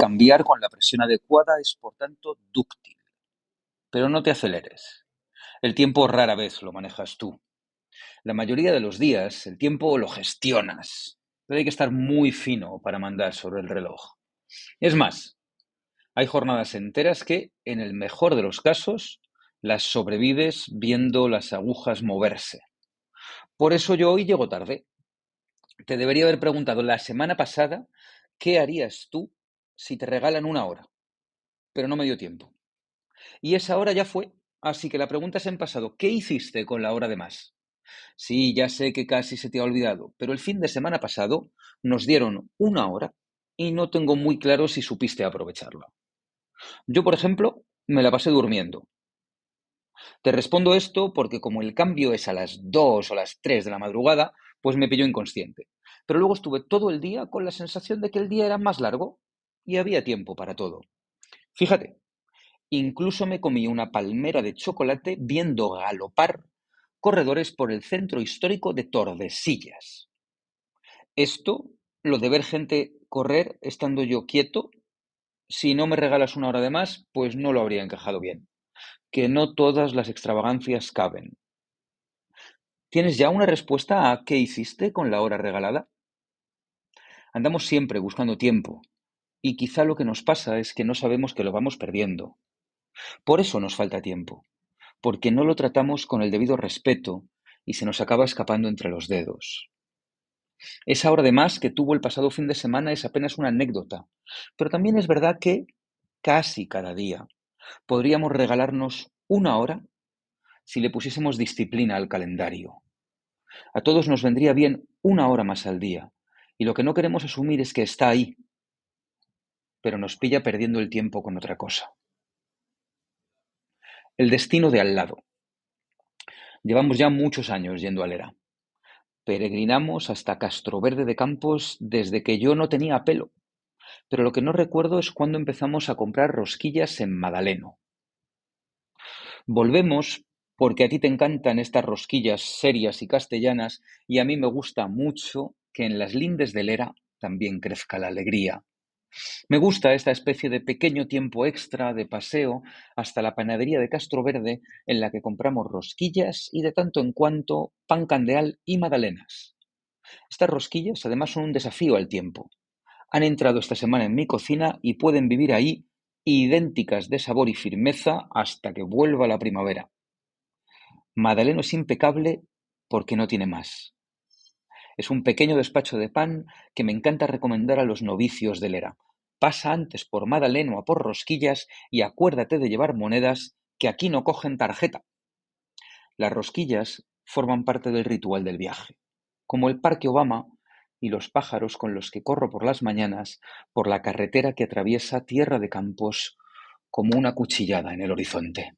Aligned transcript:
Cambiar 0.00 0.44
con 0.44 0.60
la 0.60 0.68
presión 0.68 1.02
adecuada 1.02 1.54
es 1.60 1.74
por 1.74 1.92
tanto 1.96 2.38
dúctil. 2.52 2.96
Pero 3.90 4.08
no 4.08 4.22
te 4.22 4.30
aceleres. 4.30 5.04
El 5.60 5.74
tiempo 5.74 6.06
rara 6.06 6.36
vez 6.36 6.62
lo 6.62 6.72
manejas 6.72 7.16
tú. 7.18 7.40
La 8.22 8.32
mayoría 8.32 8.70
de 8.70 8.78
los 8.78 9.00
días 9.00 9.48
el 9.48 9.58
tiempo 9.58 9.98
lo 9.98 10.06
gestionas, 10.06 11.18
pero 11.46 11.58
hay 11.58 11.64
que 11.64 11.70
estar 11.70 11.90
muy 11.90 12.30
fino 12.30 12.80
para 12.80 13.00
mandar 13.00 13.34
sobre 13.34 13.60
el 13.60 13.68
reloj. 13.68 14.14
Es 14.78 14.94
más, 14.94 15.36
hay 16.14 16.26
jornadas 16.26 16.76
enteras 16.76 17.24
que, 17.24 17.50
en 17.64 17.80
el 17.80 17.92
mejor 17.92 18.36
de 18.36 18.42
los 18.42 18.60
casos, 18.60 19.20
las 19.62 19.82
sobrevives 19.82 20.66
viendo 20.70 21.28
las 21.28 21.52
agujas 21.52 22.04
moverse. 22.04 22.60
Por 23.56 23.72
eso 23.72 23.96
yo 23.96 24.12
hoy 24.12 24.26
llego 24.26 24.48
tarde. 24.48 24.86
Te 25.86 25.96
debería 25.96 26.22
haber 26.22 26.38
preguntado 26.38 26.84
la 26.84 27.00
semana 27.00 27.36
pasada 27.36 27.88
qué 28.38 28.60
harías 28.60 29.08
tú 29.10 29.32
si 29.78 29.96
te 29.96 30.06
regalan 30.06 30.44
una 30.44 30.66
hora, 30.66 30.90
pero 31.72 31.86
no 31.86 31.94
me 31.94 32.04
dio 32.04 32.18
tiempo. 32.18 32.52
Y 33.40 33.54
esa 33.54 33.78
hora 33.78 33.92
ya 33.92 34.04
fue, 34.04 34.32
así 34.60 34.90
que 34.90 34.98
la 34.98 35.06
pregunta 35.06 35.38
es 35.38 35.46
en 35.46 35.56
pasado, 35.56 35.96
¿qué 35.96 36.08
hiciste 36.08 36.66
con 36.66 36.82
la 36.82 36.92
hora 36.92 37.06
de 37.06 37.16
más? 37.16 37.54
Sí, 38.16 38.54
ya 38.54 38.68
sé 38.68 38.92
que 38.92 39.06
casi 39.06 39.36
se 39.36 39.50
te 39.50 39.60
ha 39.60 39.64
olvidado, 39.64 40.14
pero 40.18 40.32
el 40.32 40.40
fin 40.40 40.58
de 40.58 40.66
semana 40.66 40.98
pasado 40.98 41.52
nos 41.80 42.06
dieron 42.06 42.50
una 42.58 42.88
hora 42.88 43.14
y 43.56 43.70
no 43.70 43.88
tengo 43.88 44.16
muy 44.16 44.40
claro 44.40 44.66
si 44.66 44.82
supiste 44.82 45.24
aprovecharla. 45.24 45.86
Yo, 46.88 47.04
por 47.04 47.14
ejemplo, 47.14 47.62
me 47.86 48.02
la 48.02 48.10
pasé 48.10 48.30
durmiendo. 48.30 48.88
Te 50.22 50.32
respondo 50.32 50.74
esto 50.74 51.12
porque 51.12 51.40
como 51.40 51.62
el 51.62 51.74
cambio 51.74 52.12
es 52.12 52.26
a 52.26 52.32
las 52.32 52.58
2 52.64 53.10
o 53.12 53.14
las 53.14 53.38
3 53.40 53.64
de 53.64 53.70
la 53.70 53.78
madrugada, 53.78 54.32
pues 54.60 54.76
me 54.76 54.88
pilló 54.88 55.06
inconsciente. 55.06 55.68
Pero 56.04 56.18
luego 56.18 56.34
estuve 56.34 56.64
todo 56.64 56.90
el 56.90 57.00
día 57.00 57.26
con 57.26 57.44
la 57.44 57.52
sensación 57.52 58.00
de 58.00 58.10
que 58.10 58.18
el 58.18 58.28
día 58.28 58.46
era 58.46 58.58
más 58.58 58.80
largo 58.80 59.20
y 59.68 59.76
había 59.76 60.02
tiempo 60.02 60.34
para 60.34 60.56
todo. 60.56 60.80
Fíjate, 61.52 61.98
incluso 62.70 63.26
me 63.26 63.38
comí 63.38 63.66
una 63.66 63.92
palmera 63.92 64.40
de 64.40 64.54
chocolate 64.54 65.18
viendo 65.20 65.68
galopar 65.72 66.46
corredores 67.00 67.52
por 67.52 67.70
el 67.70 67.82
centro 67.82 68.22
histórico 68.22 68.72
de 68.72 68.84
Tordesillas. 68.84 70.08
Esto, 71.16 71.66
lo 72.02 72.16
de 72.16 72.30
ver 72.30 72.44
gente 72.44 72.94
correr 73.10 73.58
estando 73.60 74.02
yo 74.04 74.24
quieto, 74.24 74.70
si 75.50 75.74
no 75.74 75.86
me 75.86 75.96
regalas 75.96 76.34
una 76.34 76.48
hora 76.48 76.62
de 76.62 76.70
más, 76.70 77.06
pues 77.12 77.36
no 77.36 77.52
lo 77.52 77.60
habría 77.60 77.82
encajado 77.82 78.20
bien. 78.20 78.48
Que 79.10 79.28
no 79.28 79.52
todas 79.52 79.94
las 79.94 80.08
extravagancias 80.08 80.92
caben. 80.92 81.36
¿Tienes 82.88 83.18
ya 83.18 83.28
una 83.28 83.44
respuesta 83.44 84.12
a 84.12 84.24
qué 84.24 84.38
hiciste 84.38 84.94
con 84.94 85.10
la 85.10 85.20
hora 85.20 85.36
regalada? 85.36 85.90
Andamos 87.34 87.66
siempre 87.66 87.98
buscando 87.98 88.38
tiempo, 88.38 88.80
y 89.42 89.56
quizá 89.56 89.84
lo 89.84 89.96
que 89.96 90.04
nos 90.04 90.22
pasa 90.22 90.58
es 90.58 90.74
que 90.74 90.84
no 90.84 90.94
sabemos 90.94 91.34
que 91.34 91.44
lo 91.44 91.52
vamos 91.52 91.76
perdiendo. 91.76 92.36
Por 93.24 93.40
eso 93.40 93.60
nos 93.60 93.76
falta 93.76 94.02
tiempo 94.02 94.44
porque 95.00 95.30
no 95.30 95.44
lo 95.44 95.54
tratamos 95.54 96.06
con 96.06 96.22
el 96.22 96.30
debido 96.30 96.56
respeto 96.56 97.24
y 97.64 97.74
se 97.74 97.86
nos 97.86 98.00
acaba 98.00 98.24
escapando 98.24 98.68
entre 98.68 98.90
los 98.90 99.08
dedos. 99.08 99.70
Esa 100.86 101.12
hora 101.12 101.22
de 101.22 101.32
más 101.32 101.60
que 101.60 101.70
tuvo 101.70 101.94
el 101.94 102.00
pasado 102.00 102.30
fin 102.30 102.48
de 102.48 102.54
semana 102.54 102.92
es 102.92 103.04
apenas 103.04 103.38
una 103.38 103.48
anécdota, 103.48 104.06
pero 104.56 104.70
también 104.70 104.98
es 104.98 105.06
verdad 105.06 105.38
que 105.40 105.66
casi 106.20 106.66
cada 106.66 106.94
día 106.94 107.28
podríamos 107.86 108.32
regalarnos 108.32 109.12
una 109.28 109.56
hora 109.56 109.82
si 110.64 110.80
le 110.80 110.90
pusiésemos 110.90 111.38
disciplina 111.38 111.96
al 111.96 112.08
calendario. 112.08 112.82
A 113.72 113.82
todos 113.82 114.08
nos 114.08 114.22
vendría 114.22 114.52
bien 114.52 114.88
una 115.00 115.28
hora 115.28 115.44
más 115.44 115.66
al 115.66 115.78
día, 115.78 116.10
y 116.58 116.64
lo 116.64 116.74
que 116.74 116.82
no 116.82 116.92
queremos 116.92 117.24
asumir 117.24 117.60
es 117.60 117.72
que 117.72 117.82
está 117.82 118.08
ahí, 118.08 118.36
pero 119.80 119.98
nos 119.98 120.16
pilla 120.16 120.42
perdiendo 120.42 120.80
el 120.80 120.90
tiempo 120.90 121.22
con 121.22 121.36
otra 121.36 121.56
cosa. 121.56 121.92
El 124.16 124.30
destino 124.30 124.70
de 124.70 124.80
al 124.80 124.94
lado. 124.94 125.24
Llevamos 126.62 126.98
ya 126.98 127.08
muchos 127.08 127.50
años 127.50 127.80
yendo 127.80 128.02
a 128.02 128.06
Lera. 128.06 128.34
Peregrinamos 129.24 130.10
hasta 130.10 130.38
Castroverde 130.38 131.04
de 131.04 131.14
Campos 131.14 131.76
desde 131.80 132.22
que 132.22 132.38
yo 132.38 132.54
no 132.54 132.68
tenía 132.68 133.04
pelo. 133.04 133.30
Pero 134.08 134.22
lo 134.22 134.32
que 134.32 134.42
no 134.42 134.52
recuerdo 134.52 134.98
es 134.98 135.12
cuando 135.12 135.38
empezamos 135.38 135.88
a 135.88 135.94
comprar 135.94 136.30
rosquillas 136.30 137.00
en 137.00 137.16
Madaleno. 137.16 137.78
Volvemos 139.46 140.24
porque 140.56 140.84
a 140.84 140.88
ti 140.88 140.98
te 140.98 141.06
encantan 141.06 141.58
estas 141.58 141.84
rosquillas 141.84 142.42
serias 142.42 143.00
y 143.00 143.06
castellanas 143.06 143.80
y 144.06 144.18
a 144.18 144.24
mí 144.24 144.36
me 144.36 144.48
gusta 144.48 144.88
mucho 144.88 145.54
que 145.72 145.86
en 145.86 145.98
las 145.98 146.14
lindes 146.14 146.52
de 146.52 146.64
Lera 146.64 146.94
también 147.18 147.60
crezca 147.60 147.98
la 147.98 148.08
alegría. 148.08 148.64
Me 149.48 149.58
gusta 149.58 149.94
esta 149.94 150.10
especie 150.10 150.50
de 150.50 150.60
pequeño 150.60 151.06
tiempo 151.06 151.46
extra 151.46 151.94
de 151.94 152.06
paseo 152.06 152.62
hasta 152.96 153.22
la 153.22 153.34
panadería 153.34 153.80
de 153.80 153.88
Castro 153.88 154.22
Verde 154.22 154.60
en 154.86 155.00
la 155.00 155.10
que 155.10 155.22
compramos 155.22 155.66
rosquillas 155.70 156.48
y 156.52 156.62
de 156.62 156.72
tanto 156.72 157.00
en 157.00 157.12
cuanto 157.12 157.72
pan 157.86 158.06
candeal 158.06 158.58
y 158.64 158.78
magdalenas. 158.78 159.56
Estas 160.30 160.50
rosquillas 160.50 161.04
además 161.06 161.30
son 161.30 161.44
un 161.44 161.52
desafío 161.52 161.96
al 161.96 162.08
tiempo. 162.08 162.50
Han 163.10 163.22
entrado 163.22 163.58
esta 163.58 163.74
semana 163.74 164.04
en 164.04 164.14
mi 164.14 164.26
cocina 164.26 164.78
y 164.82 164.94
pueden 164.94 165.28
vivir 165.28 165.52
ahí 165.52 165.86
idénticas 166.24 167.08
de 167.08 167.18
sabor 167.18 167.48
y 167.48 167.54
firmeza 167.54 168.28
hasta 168.34 168.74
que 168.74 168.82
vuelva 168.82 169.26
la 169.26 169.38
primavera. 169.38 169.90
Madaleno 171.14 171.60
es 171.60 171.72
impecable 171.72 172.42
porque 172.86 173.16
no 173.16 173.26
tiene 173.26 173.46
más. 173.46 173.94
Es 174.98 175.10
un 175.10 175.22
pequeño 175.22 175.56
despacho 175.56 175.96
de 175.96 176.08
pan 176.08 176.46
que 176.74 176.82
me 176.82 176.90
encanta 176.90 177.28
recomendar 177.28 177.78
a 177.78 177.84
los 177.84 178.02
novicios 178.02 178.58
del 178.58 178.74
ERA. 178.74 178.96
Pasa 179.38 179.72
antes 179.72 180.04
por 180.04 180.26
Madaleno 180.26 180.76
a 180.76 180.84
por 180.84 181.00
rosquillas 181.00 181.68
y 181.88 182.02
acuérdate 182.02 182.58
de 182.58 182.68
llevar 182.68 182.94
monedas 182.94 183.56
que 183.78 183.86
aquí 183.86 184.08
no 184.08 184.24
cogen 184.24 184.58
tarjeta. 184.58 185.04
Las 186.16 186.32
rosquillas 186.32 187.06
forman 187.24 187.64
parte 187.64 187.92
del 187.92 188.04
ritual 188.04 188.42
del 188.42 188.58
viaje, 188.58 188.96
como 189.46 189.68
el 189.68 189.80
Parque 189.80 190.08
Obama 190.08 190.46
y 190.98 191.10
los 191.10 191.30
pájaros 191.30 191.76
con 191.76 191.94
los 191.94 192.10
que 192.10 192.24
corro 192.24 192.50
por 192.50 192.64
las 192.64 192.82
mañanas 192.82 193.40
por 193.72 193.86
la 193.86 194.02
carretera 194.02 194.54
que 194.54 194.64
atraviesa 194.64 195.24
tierra 195.24 195.60
de 195.60 195.68
campos 195.68 196.36
como 196.90 197.16
una 197.16 197.36
cuchillada 197.36 197.94
en 197.94 198.02
el 198.02 198.10
horizonte. 198.10 198.77